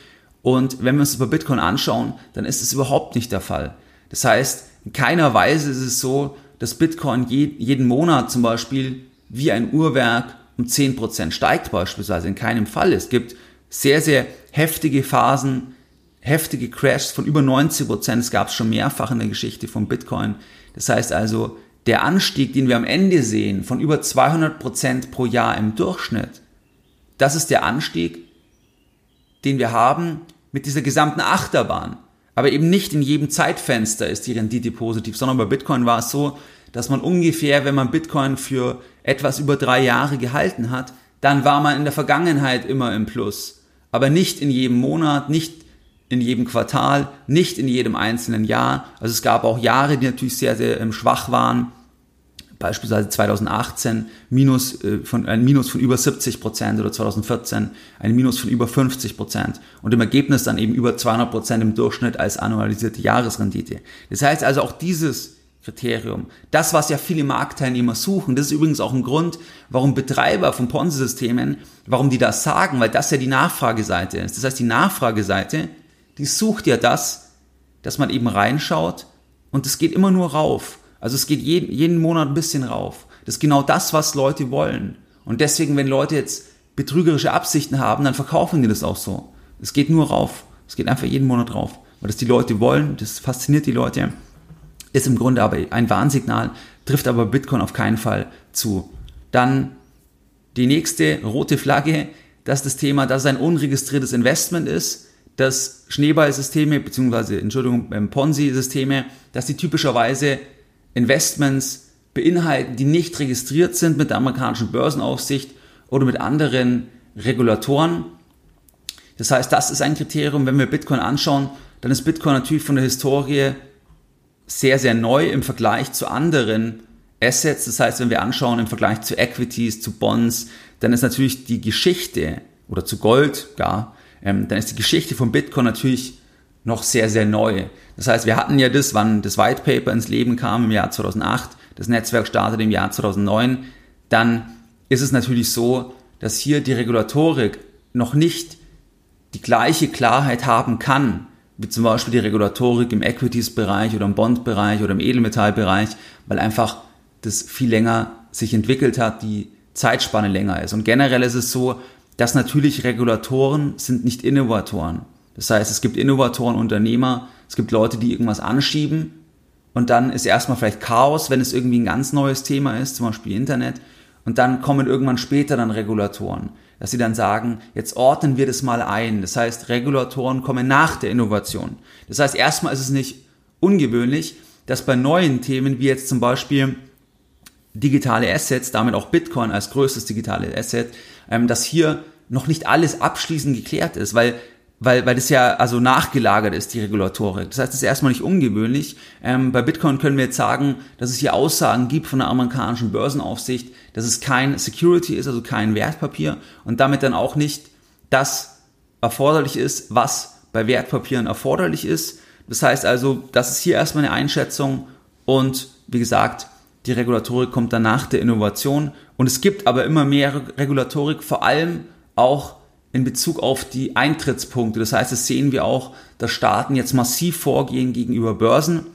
[0.43, 3.75] Und wenn wir uns das bei Bitcoin anschauen, dann ist es überhaupt nicht der Fall.
[4.09, 9.53] Das heißt, in keiner Weise ist es so, dass Bitcoin jeden Monat zum Beispiel wie
[9.53, 12.29] ein Uhrwerk um 10% steigt beispielsweise.
[12.29, 12.93] In keinem Fall.
[12.93, 13.37] Es gibt
[13.69, 15.75] sehr, sehr heftige Phasen,
[16.21, 18.19] heftige Crashs von über 90%.
[18.19, 20.37] Es gab es schon mehrfach in der Geschichte von Bitcoin.
[20.75, 25.25] Das heißt also, der Anstieg, den wir am Ende sehen, von über 200 Prozent pro
[25.25, 26.43] Jahr im Durchschnitt,
[27.17, 28.19] das ist der Anstieg,
[29.47, 30.21] den wir haben
[30.53, 31.97] mit dieser gesamten Achterbahn.
[32.35, 36.11] Aber eben nicht in jedem Zeitfenster ist die Rendite positiv, sondern bei Bitcoin war es
[36.11, 36.37] so,
[36.73, 41.63] dass man ungefähr, wenn man Bitcoin für etwas über drei Jahre gehalten hat, dann war
[41.63, 43.63] man in der Vergangenheit immer im Plus.
[43.93, 45.65] Aber nicht in jedem Monat, nicht
[46.11, 48.85] in jedem Quartal, nicht in jedem einzelnen Jahr.
[49.01, 51.73] Also es gab auch Jahre, die natürlich sehr, sehr ähm, schwach waren
[52.59, 58.39] beispielsweise 2018 Minus äh, von, ein Minus von über 70 Prozent oder 2014 ein Minus
[58.39, 62.37] von über 50 Prozent und im Ergebnis dann eben über 200 Prozent im Durchschnitt als
[62.37, 63.81] annualisierte Jahresrendite.
[64.11, 68.81] Das heißt also auch dieses Kriterium, das was ja viele Marktteilnehmer suchen, das ist übrigens
[68.81, 73.27] auch ein Grund, warum Betreiber von Ponzi-Systemen, warum die das sagen, weil das ja die
[73.27, 74.37] Nachfrageseite ist.
[74.37, 75.69] Das heißt, die Nachfrageseite,
[76.17, 77.33] die sucht ja das,
[77.83, 79.07] dass man eben reinschaut
[79.51, 80.79] und es geht immer nur rauf.
[81.01, 83.07] Also es geht jeden, jeden Monat ein bisschen rauf.
[83.25, 84.97] Das ist genau das, was Leute wollen.
[85.25, 89.33] Und deswegen, wenn Leute jetzt betrügerische Absichten haben, dann verkaufen die das auch so.
[89.61, 90.45] Es geht nur rauf.
[90.67, 91.79] Es geht einfach jeden Monat rauf.
[92.01, 94.13] Weil das die Leute wollen, das fasziniert die Leute.
[94.93, 96.51] Ist im Grunde aber ein Warnsignal,
[96.85, 98.91] trifft aber Bitcoin auf keinen Fall zu.
[99.33, 99.73] Dann
[100.57, 102.09] die nächste rote Flagge,
[102.45, 109.05] dass das Thema, dass es ein unregistriertes Investment ist, dass Schneeballsysteme, beziehungsweise, Entschuldigung, ähm, Ponzi-Systeme,
[109.33, 110.39] dass die typischerweise
[110.95, 115.51] Investments beinhalten, die nicht registriert sind mit der amerikanischen Börsenaufsicht
[115.89, 118.05] oder mit anderen Regulatoren.
[119.17, 120.47] Das heißt, das ist ein Kriterium.
[120.47, 123.53] Wenn wir Bitcoin anschauen, dann ist Bitcoin natürlich von der Historie
[124.47, 126.83] sehr, sehr neu im Vergleich zu anderen
[127.21, 127.67] Assets.
[127.67, 130.49] Das heißt, wenn wir anschauen im Vergleich zu Equities, zu Bonds,
[130.81, 135.33] dann ist natürlich die Geschichte oder zu Gold gar, ähm, dann ist die Geschichte von
[135.33, 136.18] Bitcoin natürlich
[136.69, 137.65] noch sehr, sehr neu.
[137.97, 140.93] Das heißt, wir hatten ja das, wann das White Paper ins Leben kam im Jahr
[140.93, 143.65] 2008, das Netzwerk startete im Jahr 2009,
[144.09, 144.47] dann
[144.89, 147.59] ist es natürlich so, dass hier die Regulatorik
[147.93, 148.59] noch nicht
[149.35, 151.27] die gleiche Klarheit haben kann,
[151.57, 155.91] wie zum Beispiel die Regulatorik im Equities-Bereich oder im Bond-Bereich oder im Edelmetall-Bereich,
[156.27, 156.79] weil einfach
[157.23, 160.73] das viel länger sich entwickelt hat, die Zeitspanne länger ist.
[160.73, 161.81] Und generell ist es so,
[162.17, 165.03] dass natürlich Regulatoren sind nicht Innovatoren.
[165.39, 169.15] Das heißt, es gibt Innovatoren, Unternehmer, es gibt Leute, die irgendwas anschieben
[169.73, 173.07] und dann ist erstmal vielleicht Chaos, wenn es irgendwie ein ganz neues Thema ist, zum
[173.07, 173.81] Beispiel Internet.
[174.25, 178.65] Und dann kommen irgendwann später dann Regulatoren, dass sie dann sagen, jetzt ordnen wir das
[178.65, 179.21] mal ein.
[179.21, 181.77] Das heißt, Regulatoren kommen nach der Innovation.
[182.09, 183.25] Das heißt, erstmal ist es nicht
[183.61, 184.35] ungewöhnlich,
[184.67, 186.75] dass bei neuen Themen, wie jetzt zum Beispiel
[187.73, 190.93] digitale Assets, damit auch Bitcoin als größtes digitales Asset,
[191.31, 194.35] ähm, dass hier noch nicht alles abschließend geklärt ist, weil
[194.81, 197.51] weil, weil das ja also nachgelagert ist, die Regulatorik.
[197.51, 198.97] Das heißt, es ist erstmal nicht ungewöhnlich.
[199.23, 202.93] Ähm, bei Bitcoin können wir jetzt sagen, dass es hier Aussagen gibt von der amerikanischen
[202.93, 207.67] Börsenaufsicht, dass es kein Security ist, also kein Wertpapier und damit dann auch nicht
[208.11, 208.61] das
[209.01, 212.21] erforderlich ist, was bei Wertpapieren erforderlich ist.
[212.49, 214.87] Das heißt also, das ist hier erstmal eine Einschätzung
[215.25, 216.47] und wie gesagt,
[216.87, 221.43] die Regulatorik kommt dann nach der Innovation und es gibt aber immer mehr Regulatorik, vor
[221.43, 222.57] allem auch
[222.93, 224.81] in Bezug auf die Eintrittspunkte.
[224.81, 228.87] Das heißt, das sehen wir auch, dass Staaten jetzt massiv vorgehen gegenüber Börsen,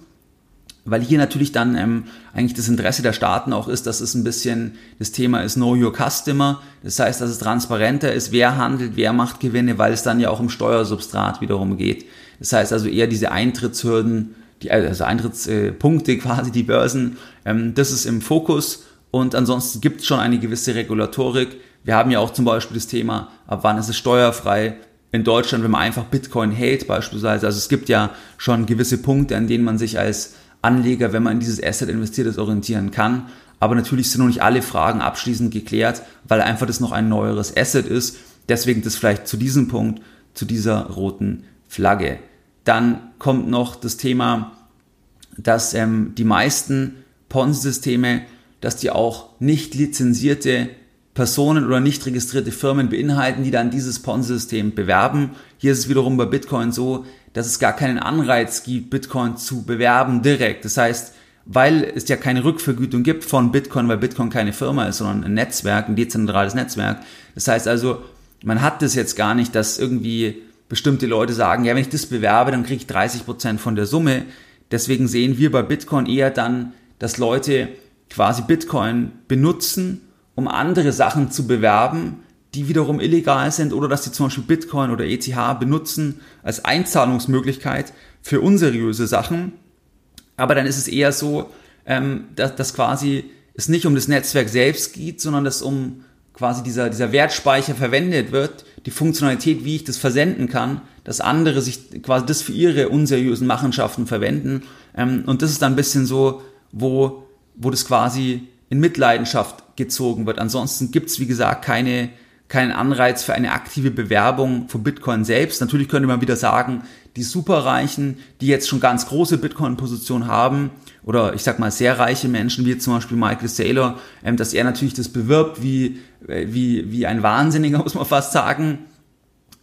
[0.86, 4.24] weil hier natürlich dann ähm, eigentlich das Interesse der Staaten auch ist, dass es ein
[4.24, 6.62] bisschen das Thema ist Know Your Customer.
[6.84, 10.30] Das heißt, dass es transparenter ist, wer handelt, wer macht Gewinne, weil es dann ja
[10.30, 12.06] auch im Steuersubstrat wiederum geht.
[12.40, 18.06] Das heißt also eher diese Eintrittshürden, die, also Eintrittspunkte quasi, die Börsen, ähm, das ist
[18.06, 18.84] im Fokus.
[19.12, 22.88] Und ansonsten gibt es schon eine gewisse Regulatorik, wir haben ja auch zum Beispiel das
[22.88, 24.78] Thema, ab wann ist es steuerfrei
[25.12, 27.46] in Deutschland, wenn man einfach Bitcoin hält beispielsweise.
[27.46, 31.34] Also es gibt ja schon gewisse Punkte, an denen man sich als Anleger, wenn man
[31.34, 33.28] in dieses Asset investiert ist, orientieren kann.
[33.60, 37.56] Aber natürlich sind noch nicht alle Fragen abschließend geklärt, weil einfach das noch ein neueres
[37.56, 38.18] Asset ist.
[38.50, 40.02] Deswegen das vielleicht zu diesem Punkt,
[40.34, 42.20] zu dieser roten Flagge.
[42.64, 44.54] Dann kommt noch das Thema,
[45.38, 46.96] dass ähm, die meisten
[47.30, 48.22] Ponzi-Systeme,
[48.62, 50.70] dass die auch nicht lizenzierte
[51.14, 55.32] Personen oder nicht registrierte Firmen beinhalten, die dann dieses Ponzi-System bewerben.
[55.58, 59.64] Hier ist es wiederum bei Bitcoin so, dass es gar keinen Anreiz gibt, Bitcoin zu
[59.64, 60.66] bewerben direkt.
[60.66, 61.14] Das heißt,
[61.46, 65.34] weil es ja keine Rückvergütung gibt von Bitcoin, weil Bitcoin keine Firma ist, sondern ein
[65.34, 67.02] Netzwerk, ein dezentrales Netzwerk.
[67.36, 68.02] Das heißt also,
[68.44, 72.06] man hat das jetzt gar nicht, dass irgendwie bestimmte Leute sagen, ja, wenn ich das
[72.06, 74.24] bewerbe, dann kriege ich 30 Prozent von der Summe.
[74.72, 77.70] Deswegen sehen wir bei Bitcoin eher dann, dass Leute
[78.10, 80.02] quasi Bitcoin benutzen,
[80.36, 84.92] um andere Sachen zu bewerben, die wiederum illegal sind oder dass sie zum Beispiel Bitcoin
[84.92, 89.54] oder ETH benutzen als Einzahlungsmöglichkeit für unseriöse Sachen.
[90.38, 91.50] Aber dann ist es eher so,
[91.86, 96.64] ähm, dass, dass quasi es nicht um das Netzwerk selbst geht, sondern dass um quasi
[96.64, 102.02] dieser, dieser Wertspeicher verwendet wird, die Funktionalität, wie ich das versenden kann, dass andere sich
[102.02, 104.64] quasi das für ihre unseriösen Machenschaften verwenden.
[104.96, 106.42] Ähm, und das ist dann ein bisschen so,
[106.72, 107.24] wo,
[107.56, 110.40] wo das quasi in Mitleidenschaft gezogen wird.
[110.40, 112.10] Ansonsten gibt es, wie gesagt, keine,
[112.48, 115.62] keinen Anreiz für eine aktive Bewerbung von Bitcoin selbst.
[115.62, 116.84] Natürlich könnte man wieder sagen,
[117.16, 120.72] die Superreichen, die jetzt schon ganz große Bitcoin-Positionen haben,
[121.04, 124.64] oder ich sag mal sehr reiche Menschen, wie zum Beispiel Michael Saylor, ähm, dass er
[124.64, 128.80] natürlich das bewirbt wie, äh, wie, wie ein Wahnsinniger, muss man fast sagen,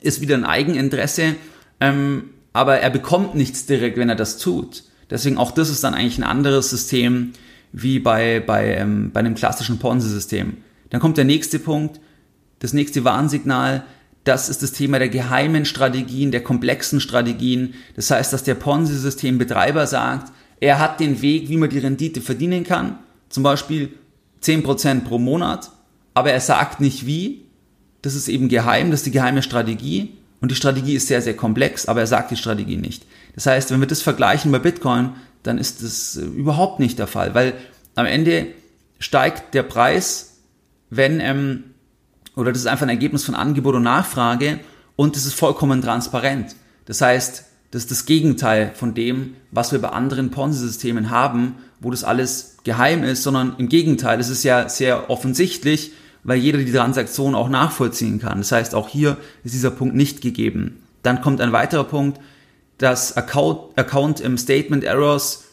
[0.00, 1.36] ist wieder ein Eigeninteresse,
[1.80, 4.84] ähm, aber er bekommt nichts direkt, wenn er das tut.
[5.10, 7.32] Deswegen auch das ist dann eigentlich ein anderes System,
[7.72, 10.58] wie bei, bei, ähm, bei einem klassischen Ponzi-System.
[10.90, 12.00] Dann kommt der nächste Punkt,
[12.58, 13.84] das nächste Warnsignal,
[14.24, 17.74] das ist das Thema der geheimen Strategien, der komplexen Strategien.
[17.96, 22.64] Das heißt, dass der Ponzi-Systembetreiber sagt, er hat den Weg, wie man die Rendite verdienen
[22.64, 22.98] kann,
[23.30, 23.94] zum Beispiel
[24.42, 25.70] 10% pro Monat,
[26.12, 27.46] aber er sagt nicht wie.
[28.02, 30.14] Das ist eben geheim, das ist die geheime Strategie.
[30.40, 33.04] Und die Strategie ist sehr, sehr komplex, aber er sagt die Strategie nicht.
[33.34, 35.10] Das heißt, wenn wir das vergleichen bei Bitcoin,
[35.42, 37.54] dann ist das äh, überhaupt nicht der Fall, weil
[37.94, 38.48] am Ende
[38.98, 40.38] steigt der Preis,
[40.90, 41.64] wenn, ähm,
[42.36, 44.60] oder das ist einfach ein Ergebnis von Angebot und Nachfrage
[44.96, 46.56] und das ist vollkommen transparent.
[46.86, 51.90] Das heißt, das ist das Gegenteil von dem, was wir bei anderen Ponzi-Systemen haben, wo
[51.90, 55.92] das alles geheim ist, sondern im Gegenteil, es ist ja sehr offensichtlich,
[56.24, 58.38] weil jeder die Transaktion auch nachvollziehen kann.
[58.38, 60.82] Das heißt, auch hier ist dieser Punkt nicht gegeben.
[61.02, 62.20] Dann kommt ein weiterer Punkt,
[62.80, 65.44] dass Account, Account im Statement Errors,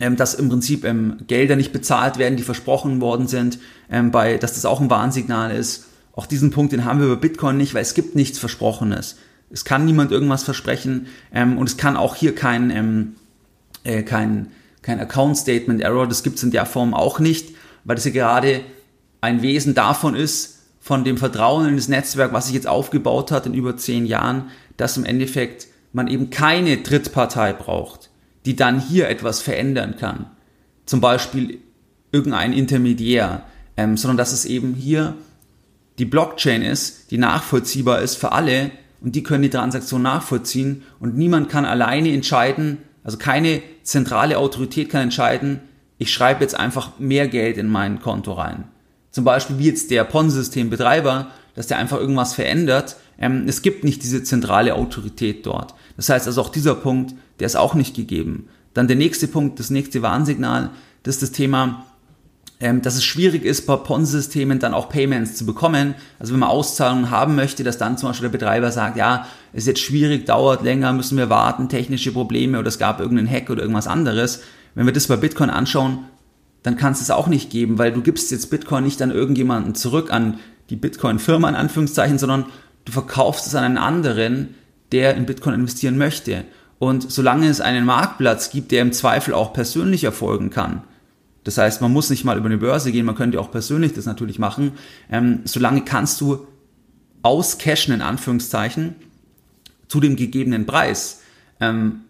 [0.00, 4.36] ähm, dass im Prinzip ähm, Gelder nicht bezahlt werden, die versprochen worden sind, ähm, bei,
[4.36, 5.86] dass das auch ein Warnsignal ist.
[6.16, 9.16] auch diesen Punkt, den haben wir über Bitcoin nicht, weil es gibt nichts Versprochenes.
[9.50, 13.14] Es kann niemand irgendwas versprechen ähm, und es kann auch hier kein, ähm,
[13.84, 14.50] äh, kein,
[14.82, 18.10] kein Account Statement Error, das gibt es in der Form auch nicht, weil das ja
[18.10, 18.62] gerade
[19.20, 23.46] ein Wesen davon ist, von dem Vertrauen in das Netzwerk, was sich jetzt aufgebaut hat
[23.46, 28.10] in über zehn Jahren, dass im Endeffekt man eben keine Drittpartei braucht,
[28.44, 30.26] die dann hier etwas verändern kann.
[30.86, 31.58] Zum Beispiel
[32.12, 33.44] irgendein Intermediär,
[33.76, 35.14] ähm, sondern dass es eben hier
[35.98, 41.16] die Blockchain ist, die nachvollziehbar ist für alle und die können die Transaktion nachvollziehen und
[41.16, 45.60] niemand kann alleine entscheiden, also keine zentrale Autorität kann entscheiden,
[45.98, 48.64] ich schreibe jetzt einfach mehr Geld in mein Konto rein.
[49.10, 52.96] Zum Beispiel wie jetzt der PON-Systembetreiber, dass der einfach irgendwas verändert.
[53.18, 55.74] Ähm, es gibt nicht diese zentrale Autorität dort.
[55.96, 58.48] Das heißt also auch dieser Punkt, der ist auch nicht gegeben.
[58.74, 60.70] Dann der nächste Punkt, das nächste Warnsignal,
[61.04, 61.86] das ist das Thema,
[62.60, 65.94] ähm, dass es schwierig ist, bei PON-Systemen dann auch Payments zu bekommen.
[66.18, 69.66] Also wenn man Auszahlungen haben möchte, dass dann zum Beispiel der Betreiber sagt, ja, ist
[69.66, 73.62] jetzt schwierig, dauert länger, müssen wir warten, technische Probleme oder es gab irgendeinen Hack oder
[73.62, 74.42] irgendwas anderes.
[74.74, 76.06] Wenn wir das bei Bitcoin anschauen,
[76.62, 80.10] dann kannst es auch nicht geben, weil du gibst jetzt Bitcoin nicht an irgendjemanden zurück,
[80.10, 80.38] an
[80.70, 82.46] die Bitcoin-Firma in Anführungszeichen, sondern
[82.84, 84.54] du verkaufst es an einen anderen,
[84.92, 86.44] der in Bitcoin investieren möchte.
[86.78, 90.82] Und solange es einen Marktplatz gibt, der im Zweifel auch persönlich erfolgen kann,
[91.44, 94.06] das heißt, man muss nicht mal über eine Börse gehen, man könnte auch persönlich das
[94.06, 94.72] natürlich machen,
[95.10, 96.46] ähm, solange kannst du
[97.22, 98.96] auscashen in Anführungszeichen
[99.88, 101.20] zu dem gegebenen Preis.
[101.60, 102.00] Ähm,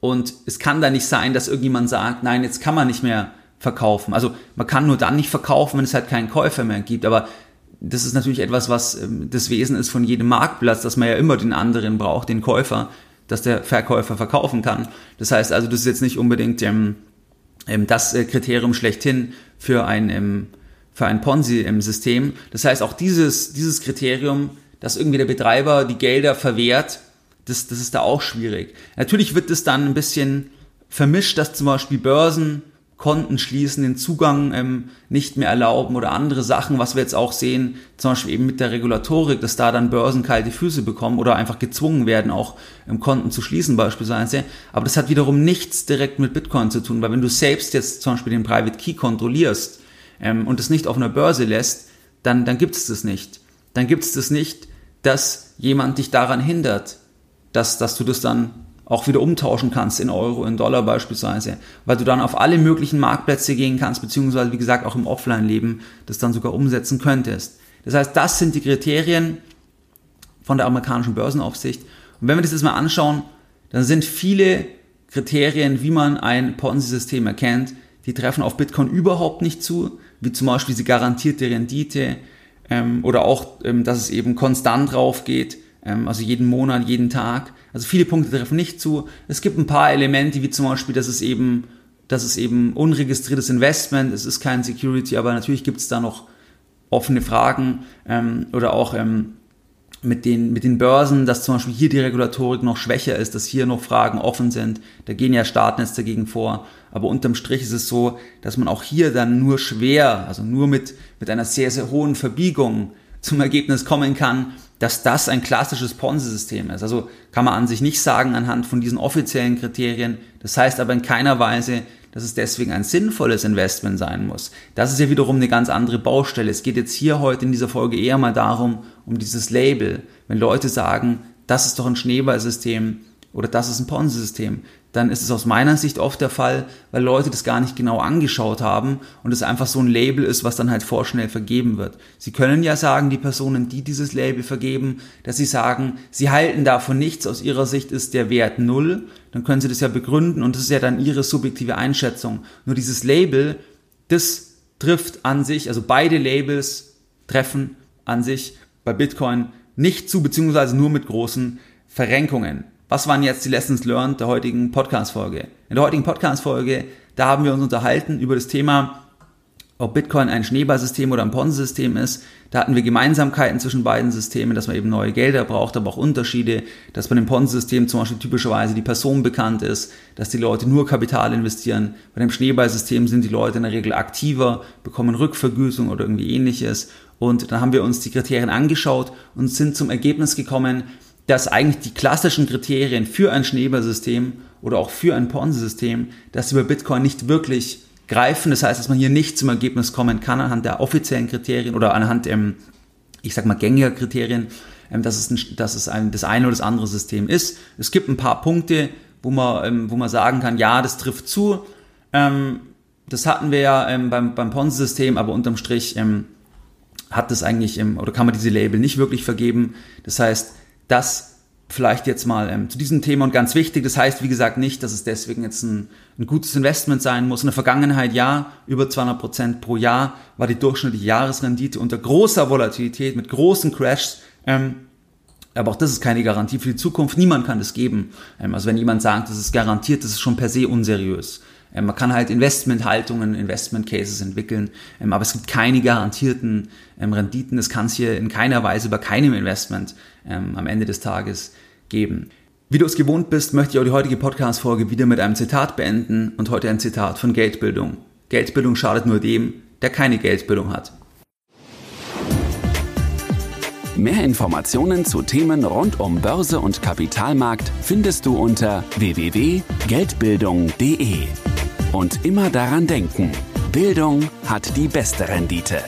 [0.00, 3.30] und es kann da nicht sein, dass irgendjemand sagt, nein, jetzt kann man nicht mehr
[3.60, 4.14] verkaufen.
[4.14, 7.06] Also man kann nur dann nicht verkaufen, wenn es halt keinen Käufer mehr gibt.
[7.06, 7.28] Aber
[7.84, 11.14] das ist natürlich etwas, was ähm, das Wesen ist von jedem Marktplatz, dass man ja
[11.16, 12.90] immer den anderen braucht, den Käufer,
[13.26, 14.88] dass der Verkäufer verkaufen kann.
[15.18, 16.96] Das heißt also, das ist jetzt nicht unbedingt ähm,
[17.66, 20.46] ähm, das äh, Kriterium schlechthin für ein, ähm,
[20.94, 22.34] für ein Ponzi-System.
[22.50, 27.00] Das heißt, auch dieses, dieses Kriterium, dass irgendwie der Betreiber die Gelder verwehrt,
[27.46, 28.74] das, das ist da auch schwierig.
[28.96, 30.50] Natürlich wird es dann ein bisschen
[30.88, 32.62] vermischt, dass zum Beispiel Börsen
[33.02, 37.32] Konten schließen, den Zugang ähm, nicht mehr erlauben oder andere Sachen, was wir jetzt auch
[37.32, 41.34] sehen, zum Beispiel eben mit der Regulatorik, dass da dann Börsen kalte Füße bekommen oder
[41.34, 42.54] einfach gezwungen werden, auch
[42.88, 44.44] ähm, Konten zu schließen beispielsweise.
[44.72, 48.02] Aber das hat wiederum nichts direkt mit Bitcoin zu tun, weil wenn du selbst jetzt
[48.02, 49.80] zum Beispiel den Private Key kontrollierst
[50.20, 51.88] ähm, und es nicht auf einer Börse lässt,
[52.22, 53.40] dann, dann gibt es das nicht.
[53.74, 54.68] Dann gibt es das nicht,
[55.02, 56.98] dass jemand dich daran hindert,
[57.52, 58.50] dass, dass du das dann
[58.92, 63.00] auch wieder umtauschen kannst in Euro, in Dollar beispielsweise, weil du dann auf alle möglichen
[63.00, 67.58] Marktplätze gehen kannst, beziehungsweise wie gesagt auch im Offline-Leben das dann sogar umsetzen könntest.
[67.86, 69.38] Das heißt, das sind die Kriterien
[70.42, 71.80] von der amerikanischen Börsenaufsicht.
[72.20, 73.22] Und wenn wir das jetzt mal anschauen,
[73.70, 74.66] dann sind viele
[75.10, 77.72] Kriterien, wie man ein Ponzi-System erkennt,
[78.04, 82.16] die treffen auf Bitcoin überhaupt nicht zu, wie zum Beispiel diese garantierte Rendite
[82.68, 87.52] ähm, oder auch, ähm, dass es eben konstant drauf geht, also jeden Monat, jeden Tag.
[87.72, 89.08] Also viele Punkte treffen nicht zu.
[89.28, 91.64] Es gibt ein paar Elemente, wie zum Beispiel, dass es eben,
[92.08, 96.28] dass es eben unregistriertes Investment, es ist kein Security, aber natürlich gibt es da noch
[96.90, 99.32] offene Fragen ähm, oder auch ähm,
[100.02, 103.46] mit den, mit den Börsen, dass zum Beispiel hier die Regulatorik noch schwächer ist, dass
[103.46, 104.80] hier noch Fragen offen sind.
[105.04, 106.66] Da gehen ja Staaten jetzt dagegen vor.
[106.90, 110.66] Aber unterm Strich ist es so, dass man auch hier dann nur schwer, also nur
[110.66, 115.94] mit, mit einer sehr, sehr hohen Verbiegung zum Ergebnis kommen kann, dass das ein klassisches
[115.94, 116.82] Ponzi-System ist.
[116.82, 120.18] Also kann man an sich nicht sagen anhand von diesen offiziellen Kriterien.
[120.40, 124.50] Das heißt aber in keiner Weise, dass es deswegen ein sinnvolles Investment sein muss.
[124.74, 126.50] Das ist ja wiederum eine ganz andere Baustelle.
[126.50, 130.02] Es geht jetzt hier heute in dieser Folge eher mal darum, um dieses Label.
[130.26, 134.62] Wenn Leute sagen, das ist doch ein Schneeballsystem oder das ist ein Ponzi-System,
[134.92, 137.98] dann ist es aus meiner Sicht oft der Fall, weil Leute das gar nicht genau
[137.98, 141.96] angeschaut haben und es einfach so ein Label ist, was dann halt vorschnell vergeben wird.
[142.18, 146.64] Sie können ja sagen, die Personen, die dieses Label vergeben, dass sie sagen, sie halten
[146.64, 150.42] davon nichts, aus ihrer Sicht ist der Wert null, dann können sie das ja begründen
[150.42, 152.40] und das ist ja dann ihre subjektive Einschätzung.
[152.66, 153.56] Nur dieses Label,
[154.08, 156.96] das trifft an sich, also beide Labels
[157.28, 162.64] treffen an sich bei Bitcoin nicht zu, beziehungsweise nur mit großen Verrenkungen.
[162.92, 165.46] Was waren jetzt die Lessons learned der heutigen Podcast-Folge?
[165.70, 166.84] In der heutigen Podcast-Folge,
[167.16, 169.04] da haben wir uns unterhalten über das Thema,
[169.78, 172.22] ob Bitcoin ein Schneeballsystem oder ein Ponzi-System ist.
[172.50, 175.96] Da hatten wir Gemeinsamkeiten zwischen beiden Systemen, dass man eben neue Gelder braucht, aber auch
[175.96, 180.68] Unterschiede, dass bei dem Ponzi-System zum Beispiel typischerweise die Person bekannt ist, dass die Leute
[180.68, 181.94] nur Kapital investieren.
[182.14, 186.90] Bei dem Schneeballsystem sind die Leute in der Regel aktiver, bekommen Rückvergütung oder irgendwie ähnliches.
[187.18, 190.82] Und dann haben wir uns die Kriterien angeschaut und sind zum Ergebnis gekommen,
[191.26, 196.54] dass eigentlich die klassischen Kriterien für ein Schneeballsystem oder auch für ein Ponzi-System, dass sie
[196.54, 198.50] bei Bitcoin nicht wirklich greifen.
[198.50, 201.94] Das heißt, dass man hier nicht zum Ergebnis kommen kann anhand der offiziellen Kriterien oder
[201.94, 202.56] anhand ähm,
[203.22, 204.48] ich sag mal, gängiger Kriterien,
[204.90, 207.58] ähm, dass es, ein, dass es ein, das eine oder das andere System ist.
[207.78, 208.90] Es gibt ein paar Punkte,
[209.22, 211.64] wo man, ähm, wo man sagen kann, ja, das trifft zu.
[212.12, 212.60] Ähm,
[213.08, 216.26] das hatten wir ja ähm, beim, beim Ponzi-System, aber unterm Strich ähm,
[217.10, 219.74] hat das eigentlich, ähm, oder kann man diese Label nicht wirklich vergeben.
[220.02, 220.54] Das heißt,
[220.88, 221.32] das
[221.68, 224.82] vielleicht jetzt mal ähm, zu diesem Thema und ganz wichtig, das heißt wie gesagt nicht,
[224.82, 227.42] dass es deswegen jetzt ein, ein gutes Investment sein muss.
[227.42, 232.50] In der Vergangenheit ja, über 200 Prozent pro Jahr war die durchschnittliche Jahresrendite unter großer
[232.50, 234.18] Volatilität mit großen Crashs.
[234.46, 234.74] Ähm,
[235.54, 237.18] aber auch das ist keine Garantie für die Zukunft.
[237.18, 238.10] Niemand kann das geben.
[238.38, 241.42] Ähm, also wenn jemand sagt, das ist garantiert, das ist schon per se unseriös.
[241.74, 244.70] Ähm, man kann halt Investmenthaltungen, Investment Cases entwickeln,
[245.00, 246.68] ähm, aber es gibt keine garantierten
[247.00, 247.56] ähm, Renditen.
[247.56, 249.94] Das kann es hier in keiner Weise bei keinem Investment
[250.28, 251.54] am Ende des Tages
[251.88, 252.30] geben.
[252.68, 255.76] Wie du es gewohnt bist, möchte ich auch die heutige Podcast-Folge wieder mit einem Zitat
[255.76, 257.98] beenden und heute ein Zitat von Geldbildung.
[258.30, 260.92] Geldbildung schadet nur dem, der keine Geldbildung hat.
[263.94, 271.26] Mehr Informationen zu Themen rund um Börse und Kapitalmarkt findest du unter www.geldbildung.de.
[271.92, 273.32] Und immer daran denken,
[273.70, 275.84] Bildung hat die beste Rendite.